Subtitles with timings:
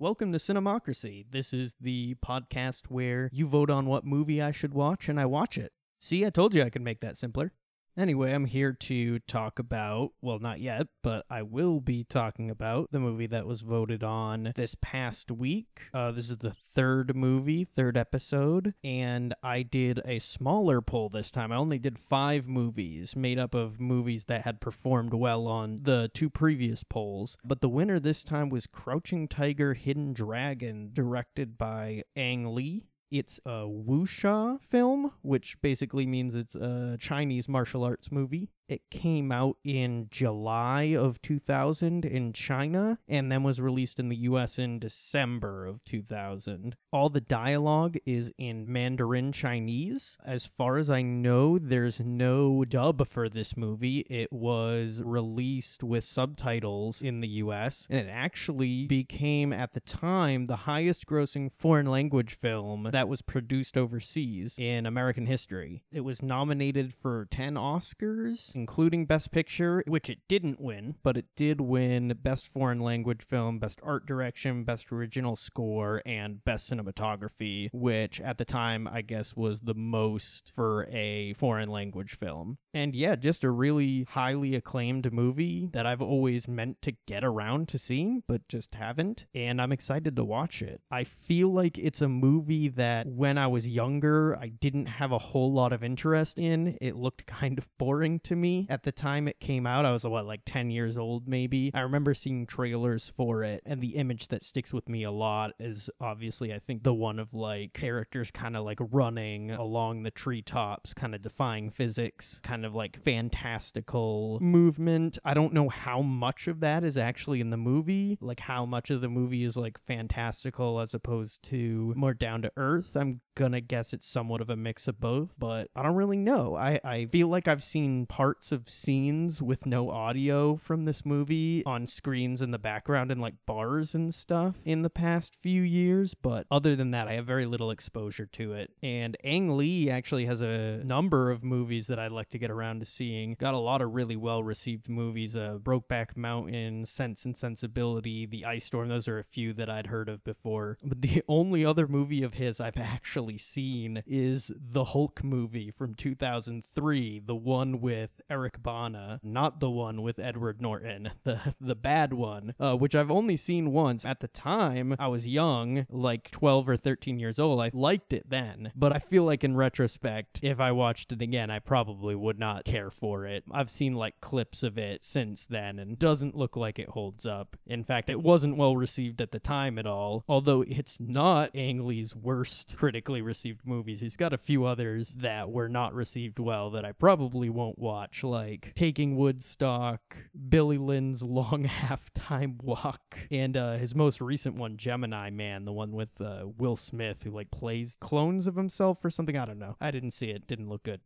[0.00, 1.26] Welcome to Cinemocracy.
[1.28, 5.26] This is the podcast where you vote on what movie I should watch and I
[5.26, 5.72] watch it.
[5.98, 7.52] See, I told you I could make that simpler.
[7.98, 12.92] Anyway, I'm here to talk about, well, not yet, but I will be talking about
[12.92, 15.88] the movie that was voted on this past week.
[15.92, 21.32] Uh, this is the third movie, third episode, and I did a smaller poll this
[21.32, 21.50] time.
[21.50, 26.08] I only did five movies made up of movies that had performed well on the
[26.14, 27.36] two previous polls.
[27.44, 32.84] But the winner this time was Crouching Tiger, Hidden Dragon, directed by Ang Lee.
[33.10, 38.50] It's a wuxia film, which basically means it's a Chinese martial arts movie.
[38.68, 44.16] It came out in July of 2000 in China and then was released in the
[44.16, 46.76] US in December of 2000.
[46.92, 50.18] All the dialogue is in Mandarin Chinese.
[50.24, 54.00] As far as I know, there's no dub for this movie.
[54.10, 60.46] It was released with subtitles in the US and it actually became at the time
[60.46, 65.84] the highest grossing foreign language film that was produced overseas in American history.
[65.90, 71.26] It was nominated for 10 Oscars including Best Picture, which it didn't win, but it
[71.36, 77.68] did win Best Foreign Language Film, Best Art Direction, Best Original Score, and Best Cinematography,
[77.72, 82.58] which at the time, I guess, was the most for a foreign language film.
[82.74, 87.68] And yeah, just a really highly acclaimed movie that I've always meant to get around
[87.68, 89.26] to seeing, but just haven't.
[89.34, 90.80] And I'm excited to watch it.
[90.90, 95.18] I feel like it's a movie that when I was younger, I didn't have a
[95.18, 96.76] whole lot of interest in.
[96.80, 99.84] It looked kind of boring to me at the time it came out.
[99.84, 101.70] I was, what, like 10 years old, maybe.
[101.74, 105.52] I remember seeing trailers for it, and the image that sticks with me a lot
[105.58, 110.10] is obviously, I think, the one of like characters kind of like running along the
[110.10, 115.18] treetops, kind of defying physics, kind of like fantastical movement.
[115.24, 118.90] I don't know how much of that is actually in the movie, like how much
[118.90, 122.96] of the movie is like fantastical as opposed to more down to earth.
[122.96, 126.56] I'm gonna guess it's somewhat of a mix of both, but I don't really know.
[126.56, 131.62] I, I feel like I've seen parts of scenes with no audio from this movie
[131.64, 136.14] on screens in the background in like bars and stuff in the past few years,
[136.14, 138.72] but other than that, I have very little exposure to it.
[138.82, 142.80] And Ang Lee actually has a number of movies that I'd like to get around
[142.80, 143.36] to seeing.
[143.38, 148.44] Got a lot of really well received movies uh, Brokeback Mountain, Sense and Sensibility, The
[148.44, 148.88] Ice Storm.
[148.88, 150.76] Those are a few that I'd heard of before.
[150.82, 155.94] But the only other movie of his I've actually seen is the Hulk movie from
[155.94, 162.12] 2003, the one with Eric Bana, not the one with Edward Norton, the the bad
[162.12, 164.04] one, uh, which I've only seen once.
[164.04, 167.60] At the time, I was young, like 12 or 13 years old.
[167.60, 171.50] I liked it then, but I feel like in retrospect, if I watched it again,
[171.50, 173.44] I probably would not care for it.
[173.52, 177.56] I've seen like clips of it since then and doesn't look like it holds up.
[177.66, 181.86] In fact, it wasn't well received at the time at all, although it's not Ang
[181.86, 184.00] Lee's worst critically received movies.
[184.00, 188.22] He's got a few others that were not received well that I probably won't watch
[188.22, 190.00] like Taking Woodstock,
[190.48, 195.92] Billy Lynn's Long Halftime Walk, and uh, his most recent one, Gemini Man, the one
[195.92, 199.36] with uh, Will Smith, who like plays clones of himself or something.
[199.36, 199.76] I don't know.
[199.80, 200.46] I didn't see it.
[200.46, 201.00] Didn't look good.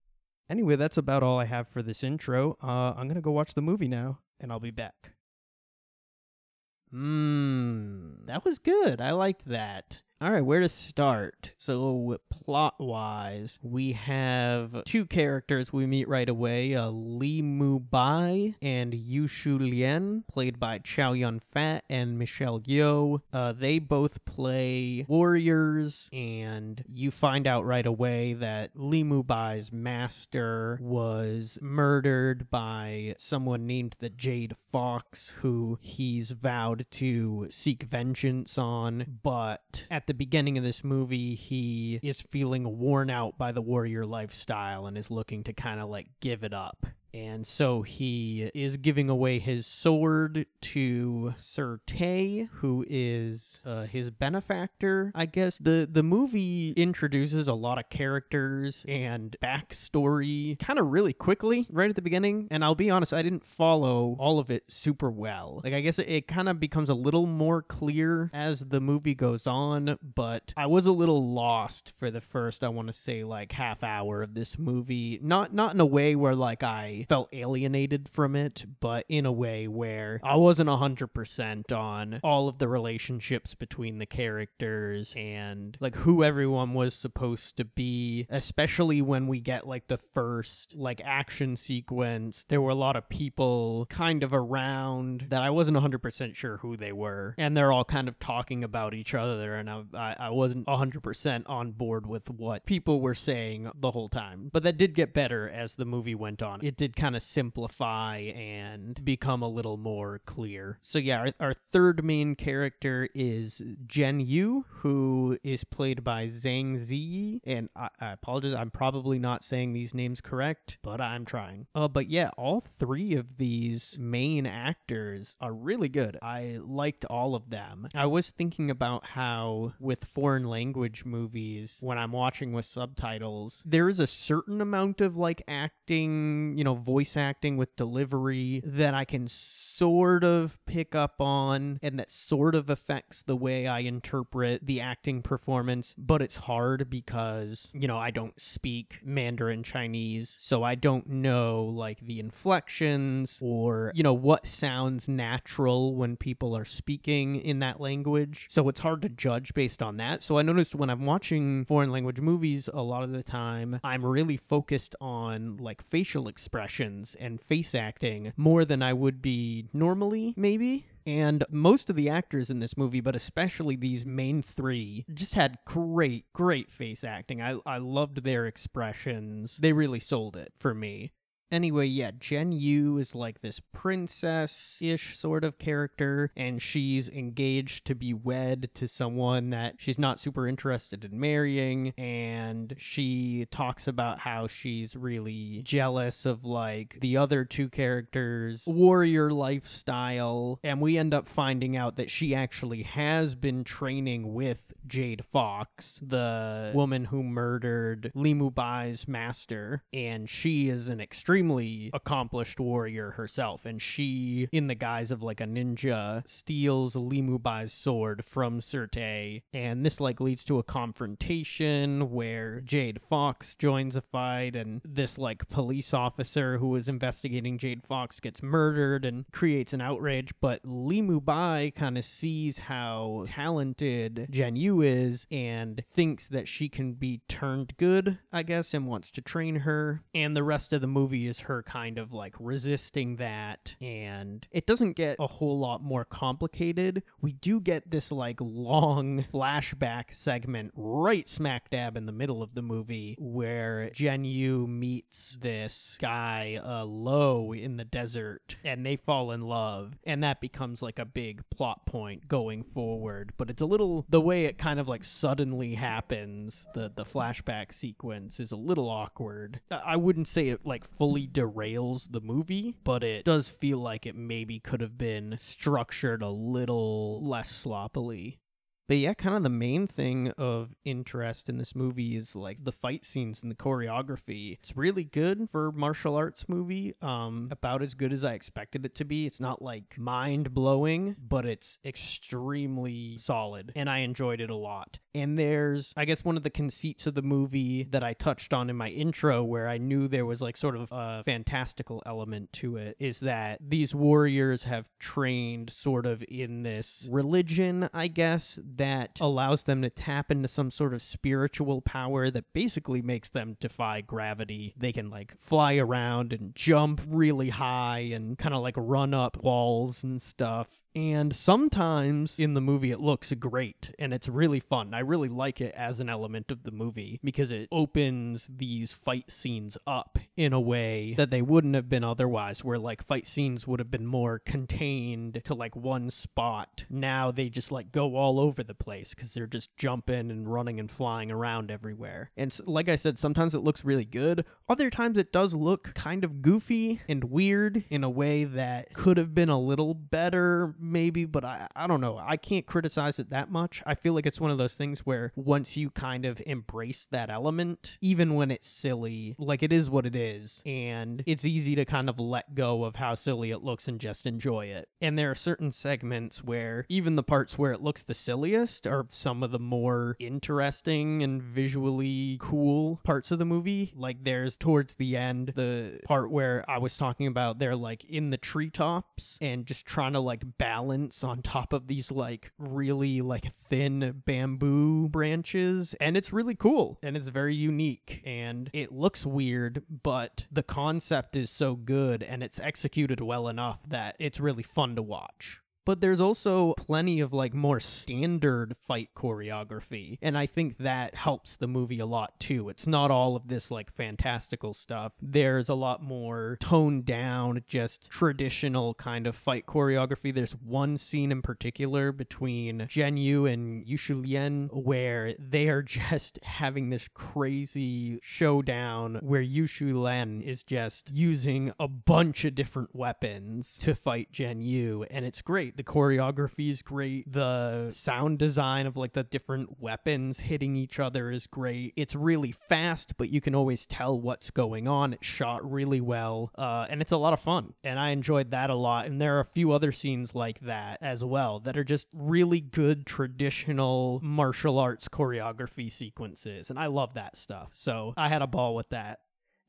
[0.48, 2.56] Anyway, that's about all I have for this intro.
[2.62, 5.12] Uh, I'm gonna go watch the movie now, and I'll be back.
[6.92, 9.00] Mmm, that was good.
[9.00, 10.00] I liked that.
[10.22, 11.52] All right, where to start?
[11.56, 18.54] So, plot wise, we have two characters we meet right away uh, Li Mu Bai
[18.62, 23.22] and Yu Shu Lian, played by Chow Yun Fat and Michelle Yeoh.
[23.32, 29.72] Uh, they both play warriors, and you find out right away that Li Mu Bai's
[29.72, 38.56] master was murdered by someone named the Jade Fox, who he's vowed to seek vengeance
[38.56, 43.50] on, but at the the beginning of this movie, he is feeling worn out by
[43.50, 46.84] the warrior lifestyle and is looking to kind of like give it up.
[47.14, 54.10] And so he is giving away his sword to Sir Te, who is uh, his
[54.10, 55.12] benefactor.
[55.14, 61.12] I guess the the movie introduces a lot of characters and backstory kind of really
[61.12, 62.48] quickly right at the beginning.
[62.50, 65.60] And I'll be honest, I didn't follow all of it super well.
[65.64, 69.14] Like I guess it, it kind of becomes a little more clear as the movie
[69.14, 73.24] goes on, but I was a little lost for the first, I want to say,
[73.24, 75.18] like half hour of this movie.
[75.22, 79.32] Not not in a way where like I Felt alienated from it, but in a
[79.32, 85.96] way where I wasn't 100% on all of the relationships between the characters and like
[85.96, 91.56] who everyone was supposed to be, especially when we get like the first like action
[91.56, 92.44] sequence.
[92.48, 96.76] There were a lot of people kind of around that I wasn't 100% sure who
[96.76, 97.34] they were.
[97.38, 99.54] And they're all kind of talking about each other.
[99.54, 104.08] And I, I, I wasn't 100% on board with what people were saying the whole
[104.08, 104.50] time.
[104.52, 106.60] But that did get better as the movie went on.
[106.62, 110.78] It did kind of simplify and become a little more clear.
[110.82, 116.74] So, yeah, our, our third main character is Jen Yu, who is played by Zhang
[116.74, 117.40] Ziyi.
[117.44, 121.66] And I, I apologize, I'm probably not saying these names correct, but I'm trying.
[121.74, 126.18] Uh, but yeah, all three of these main actors are really good.
[126.22, 127.88] I liked all of them.
[127.94, 133.88] I was thinking about how, with foreign language movies, when I'm watching with subtitles, there
[133.88, 139.04] is a certain amount of like acting, you know, voice acting with delivery that I
[139.04, 144.66] can sort of pick up on and that sort of affects the way I interpret
[144.66, 150.62] the acting performance, but it's hard because, you know, I don't speak Mandarin Chinese, so
[150.62, 156.64] I don't know like the inflections or, you know, what sounds natural when people are
[156.64, 158.46] speaking in that language.
[158.48, 160.22] So it's hard to judge based on that.
[160.22, 164.04] So I noticed when I'm watching foreign language movies, a lot of the time I'm
[164.04, 166.28] really focused on like facial
[166.72, 170.86] expressions and face acting more than I would be normally, maybe.
[171.04, 175.58] And most of the actors in this movie, but especially these main three, just had
[175.66, 177.42] great, great face acting.
[177.42, 179.56] I, I loved their expressions.
[179.56, 181.12] They really sold it for me.
[181.52, 187.84] Anyway, yeah, Jen Yu is like this princess ish sort of character, and she's engaged
[187.84, 191.92] to be wed to someone that she's not super interested in marrying.
[191.98, 199.30] And she talks about how she's really jealous of like the other two characters' warrior
[199.30, 200.58] lifestyle.
[200.64, 206.00] And we end up finding out that she actually has been training with Jade Fox,
[206.02, 211.00] the woman who murdered Li Mubai's master, and she is an
[211.42, 217.20] extremely accomplished warrior herself, and she, in the guise of like a ninja, steals Li
[217.20, 223.56] Mubai's sword from Sir Te, and this like leads to a confrontation where Jade Fox
[223.56, 229.04] joins a fight, and this like police officer who is investigating Jade Fox gets murdered
[229.04, 235.26] and creates an outrage, but Li Mubai kind of sees how talented Jen Yu is
[235.30, 240.02] and thinks that she can be turned good, I guess, and wants to train her.
[240.14, 243.74] And the rest of the movie is her kind of like resisting that.
[243.80, 247.02] And it doesn't get a whole lot more complicated.
[247.20, 252.54] We do get this like long flashback segment right smack dab in the middle of
[252.54, 258.96] the movie where Jen Yu meets this guy, uh, Lo, in the desert, and they
[258.96, 259.98] fall in love.
[260.04, 263.32] And that becomes like a big plot point going forward.
[263.36, 267.72] But it's a little, the way it kind of like suddenly happens, the, the flashback
[267.72, 269.60] sequence is a little awkward.
[269.70, 274.16] I wouldn't say it like fully derails the movie, but it does feel like it
[274.16, 278.38] maybe could have been structured a little less sloppily.
[278.92, 282.72] But yeah, kind of the main thing of interest in this movie is like the
[282.72, 284.58] fight scenes and the choreography.
[284.58, 286.94] It's really good for martial arts movie.
[287.00, 289.24] Um, about as good as I expected it to be.
[289.24, 294.98] It's not like mind blowing, but it's extremely solid, and I enjoyed it a lot.
[295.14, 298.68] And there's, I guess, one of the conceits of the movie that I touched on
[298.68, 302.76] in my intro, where I knew there was like sort of a fantastical element to
[302.76, 308.58] it, is that these warriors have trained sort of in this religion, I guess,
[309.20, 314.00] allows them to tap into some sort of spiritual power that basically makes them defy
[314.00, 314.74] gravity.
[314.76, 319.42] They can like fly around and jump really high and kind of like run up
[319.42, 320.82] walls and stuff.
[320.94, 324.92] And sometimes in the movie it looks great and it's really fun.
[324.92, 329.30] I really like it as an element of the movie because it opens these fight
[329.30, 333.66] scenes up in a way that they wouldn't have been otherwise, where like fight scenes
[333.66, 336.84] would have been more contained to like one spot.
[336.90, 340.78] Now they just like go all over the place because they're just jumping and running
[340.80, 342.30] and flying around everywhere.
[342.36, 344.44] And like I said, sometimes it looks really good.
[344.68, 349.16] Other times it does look kind of goofy and weird in a way that could
[349.16, 352.18] have been a little better, maybe, but I, I don't know.
[352.18, 353.82] I can't criticize it that much.
[353.86, 357.30] I feel like it's one of those things where once you kind of embrace that
[357.30, 361.84] element, even when it's silly, like it is what it is, and it's easy to
[361.84, 364.88] kind of let go of how silly it looks and just enjoy it.
[365.00, 369.06] And there are certain segments where even the parts where it looks the silliest, are
[369.08, 373.92] some of the more interesting and visually cool parts of the movie.
[373.96, 378.30] Like there's towards the end the part where I was talking about they're like in
[378.30, 383.52] the treetops and just trying to like balance on top of these like really like
[383.54, 389.82] thin bamboo branches and it's really cool and it's very unique and it looks weird
[390.02, 394.96] but the concept is so good and it's executed well enough that it's really fun
[394.96, 400.78] to watch but there's also plenty of like more standard fight choreography and i think
[400.78, 402.68] that helps the movie a lot too.
[402.68, 405.12] It's not all of this like fantastical stuff.
[405.20, 410.34] There's a lot more toned down just traditional kind of fight choreography.
[410.34, 416.38] There's one scene in particular between Jen Yu and Yushu Lien where they are just
[416.42, 423.78] having this crazy showdown where Yushu Lien is just using a bunch of different weapons
[423.78, 427.30] to fight Jen Yu and it's great the choreography is great.
[427.30, 431.92] The sound design of like the different weapons hitting each other is great.
[431.96, 435.12] It's really fast, but you can always tell what's going on.
[435.12, 437.74] It's shot really well, uh, and it's a lot of fun.
[437.84, 439.06] And I enjoyed that a lot.
[439.06, 442.60] And there are a few other scenes like that as well that are just really
[442.60, 446.70] good traditional martial arts choreography sequences.
[446.70, 447.70] And I love that stuff.
[447.72, 449.20] So I had a ball with that.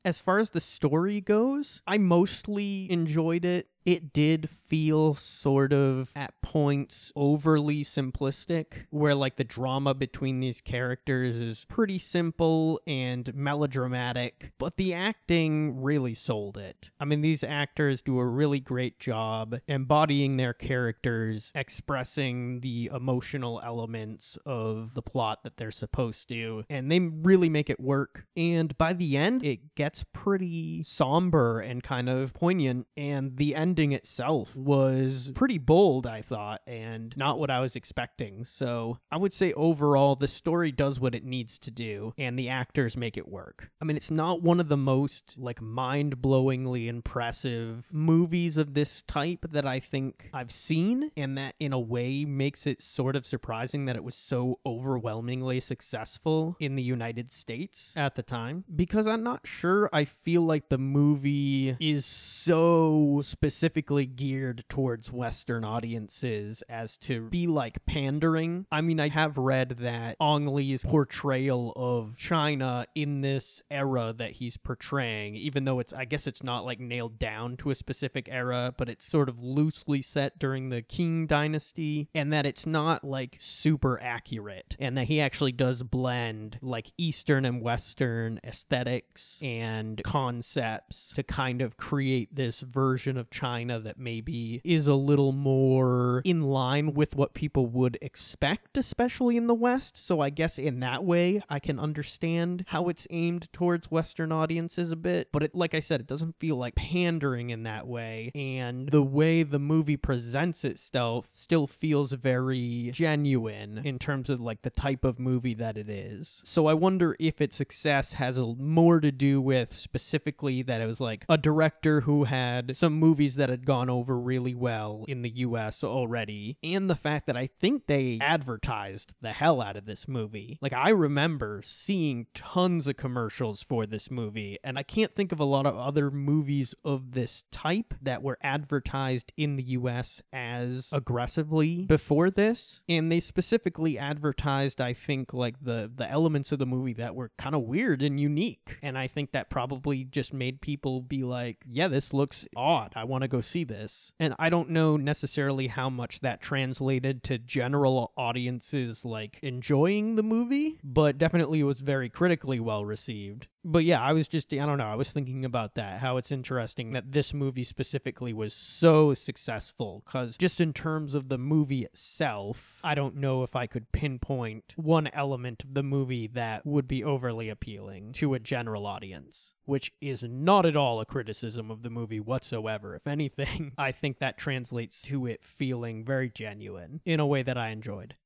[0.04, 6.10] As far as the story goes, I mostly enjoyed it it did feel sort of
[6.16, 13.34] at points overly simplistic, where like the drama between these characters is pretty simple and
[13.34, 16.90] melodramatic, but the acting really sold it.
[16.98, 23.60] I mean, these actors do a really great job embodying their characters, expressing the emotional
[23.64, 28.26] elements of the plot that they're supposed to, and they really make it work.
[28.36, 33.73] And by the end, it gets pretty somber and kind of poignant, and the end
[33.74, 38.44] ending itself was pretty bold, I thought, and not what I was expecting.
[38.44, 42.48] So I would say overall, the story does what it needs to do, and the
[42.48, 43.70] actors make it work.
[43.82, 49.02] I mean, it's not one of the most like mind blowingly impressive movies of this
[49.02, 53.26] type that I think I've seen, and that in a way makes it sort of
[53.26, 59.08] surprising that it was so overwhelmingly successful in the United States at the time because
[59.08, 65.64] I'm not sure I feel like the movie is so specific specifically geared towards Western
[65.64, 68.66] audiences as to be like pandering.
[68.70, 74.32] I mean, I have read that Ang Lee's portrayal of China in this era that
[74.32, 78.28] he's portraying, even though it's, I guess it's not like nailed down to a specific
[78.30, 83.02] era, but it's sort of loosely set during the Qing dynasty, and that it's not
[83.02, 90.02] like super accurate, and that he actually does blend like Eastern and Western aesthetics and
[90.04, 95.30] concepts to kind of create this version of China China that maybe is a little
[95.30, 99.96] more in line with what people would expect, especially in the West.
[99.96, 104.90] So I guess in that way, I can understand how it's aimed towards Western audiences
[104.90, 105.28] a bit.
[105.30, 108.32] But it, like I said, it doesn't feel like pandering in that way.
[108.34, 114.62] And the way the movie presents itself still feels very genuine in terms of like
[114.62, 116.42] the type of movie that it is.
[116.44, 120.86] So I wonder if its success has a, more to do with specifically that it
[120.86, 125.04] was like a director who had some movies that that had gone over really well
[125.06, 129.76] in the US already, and the fact that I think they advertised the hell out
[129.76, 130.58] of this movie.
[130.62, 135.40] Like, I remember seeing tons of commercials for this movie, and I can't think of
[135.40, 140.88] a lot of other movies of this type that were advertised in the US as
[140.90, 142.80] aggressively before this.
[142.88, 147.30] And they specifically advertised, I think, like the, the elements of the movie that were
[147.36, 148.78] kind of weird and unique.
[148.82, 152.94] And I think that probably just made people be like, yeah, this looks odd.
[152.96, 154.12] I want to go see this.
[154.20, 160.22] And I don't know necessarily how much that translated to general audiences like enjoying the
[160.22, 164.78] movie, but definitely was very critically well received but yeah, I was just, I don't
[164.78, 169.14] know, I was thinking about that, how it's interesting that this movie specifically was so
[169.14, 170.02] successful.
[170.04, 174.74] Because just in terms of the movie itself, I don't know if I could pinpoint
[174.76, 179.92] one element of the movie that would be overly appealing to a general audience, which
[180.00, 182.94] is not at all a criticism of the movie whatsoever.
[182.94, 187.56] If anything, I think that translates to it feeling very genuine in a way that
[187.56, 188.16] I enjoyed.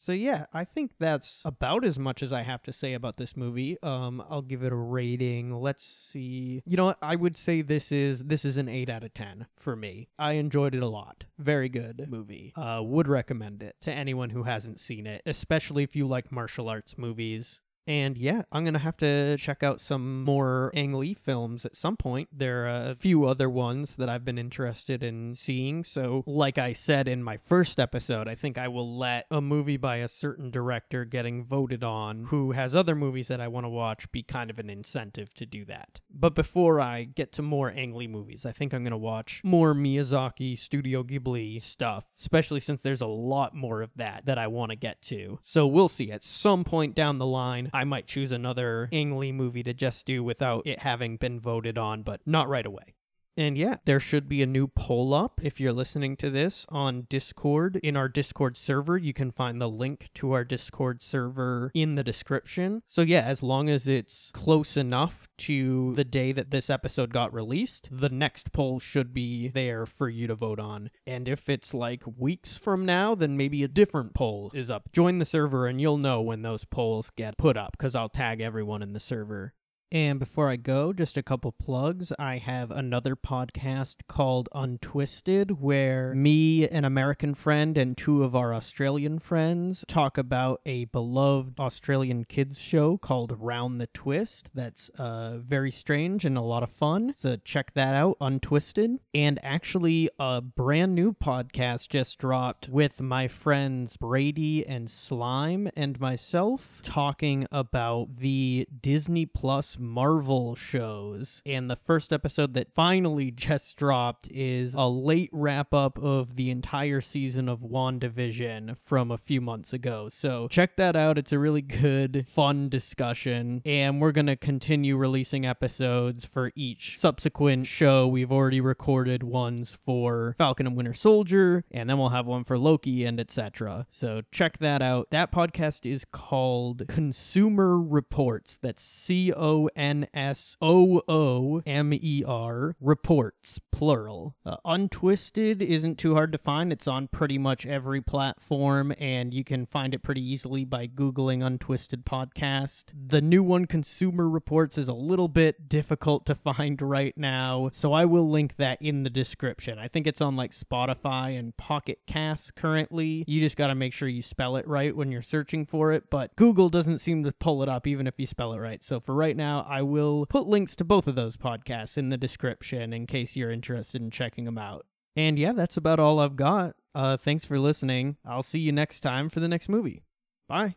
[0.00, 3.36] So yeah, I think that's about as much as I have to say about this
[3.36, 3.76] movie.
[3.82, 5.60] Um, I'll give it a rating.
[5.60, 6.62] Let's see.
[6.64, 6.98] You know what?
[7.02, 10.08] I would say this is this is an eight out of ten for me.
[10.18, 11.24] I enjoyed it a lot.
[11.38, 12.54] Very good movie.
[12.56, 16.70] Uh, would recommend it to anyone who hasn't seen it, especially if you like martial
[16.70, 21.12] arts movies And yeah, I'm going to have to check out some more Ang Lee
[21.12, 22.28] films at some point.
[22.30, 25.82] There are a few other ones that I've been interested in seeing.
[25.82, 29.76] So, like I said in my first episode, I think I will let a movie
[29.76, 33.70] by a certain director getting voted on who has other movies that I want to
[33.70, 35.98] watch be kind of an incentive to do that.
[36.08, 39.40] But before I get to more Ang Lee movies, I think I'm going to watch
[39.42, 44.46] more Miyazaki, Studio Ghibli stuff, especially since there's a lot more of that that I
[44.46, 45.40] want to get to.
[45.42, 46.12] So we'll see.
[46.12, 50.22] At some point down the line, might choose another Ang Lee movie to just do
[50.22, 52.94] without it having been voted on, but not right away.
[53.36, 57.06] And yeah, there should be a new poll up if you're listening to this on
[57.08, 57.80] Discord.
[57.82, 62.04] In our Discord server, you can find the link to our Discord server in the
[62.04, 62.82] description.
[62.86, 67.32] So yeah, as long as it's close enough to the day that this episode got
[67.32, 70.90] released, the next poll should be there for you to vote on.
[71.06, 74.92] And if it's like weeks from now, then maybe a different poll is up.
[74.92, 78.40] Join the server and you'll know when those polls get put up because I'll tag
[78.40, 79.54] everyone in the server.
[79.92, 82.12] And before I go, just a couple plugs.
[82.16, 88.54] I have another podcast called Untwisted, where me, an American friend, and two of our
[88.54, 94.50] Australian friends talk about a beloved Australian kids show called Round the Twist.
[94.54, 97.12] That's uh, very strange and a lot of fun.
[97.12, 99.00] So check that out, Untwisted.
[99.12, 105.98] And actually, a brand new podcast just dropped with my friends Brady and Slime and
[105.98, 111.42] myself talking about the Disney Plus Marvel shows.
[111.46, 116.50] And the first episode that finally just dropped is a late wrap up of the
[116.50, 120.08] entire season of WandaVision from a few months ago.
[120.08, 121.18] So check that out.
[121.18, 123.62] It's a really good, fun discussion.
[123.64, 128.06] And we're going to continue releasing episodes for each subsequent show.
[128.06, 132.58] We've already recorded ones for Falcon and Winter Soldier, and then we'll have one for
[132.58, 133.86] Loki and etc.
[133.88, 135.08] So check that out.
[135.10, 138.58] That podcast is called Consoomer Reports.
[138.58, 144.36] That's C O N S O O M E R reports, plural.
[144.44, 146.72] Uh, Untwisted isn't too hard to find.
[146.72, 151.44] It's on pretty much every platform, and you can find it pretty easily by Googling
[151.44, 152.92] Untwisted Podcast.
[152.94, 157.92] The new one, Consoomer Reports, is a little bit difficult to find right now, so
[157.92, 159.78] I will link that in the description.
[159.78, 163.24] I think it's on like Spotify and Pocket Casts currently.
[163.26, 166.10] You just got to make sure you spell it right when you're searching for it,
[166.10, 168.82] but Google doesn't seem to pull it up even if you spell it right.
[168.82, 172.16] So for right now, I will put links to both of those podcasts in the
[172.16, 174.86] description in case you're interested in checking them out.
[175.16, 176.76] And yeah, that's about all I've got.
[176.94, 178.16] Uh, thanks for listening.
[178.24, 180.02] I'll see you next time for the next movie.
[180.48, 180.76] Bye.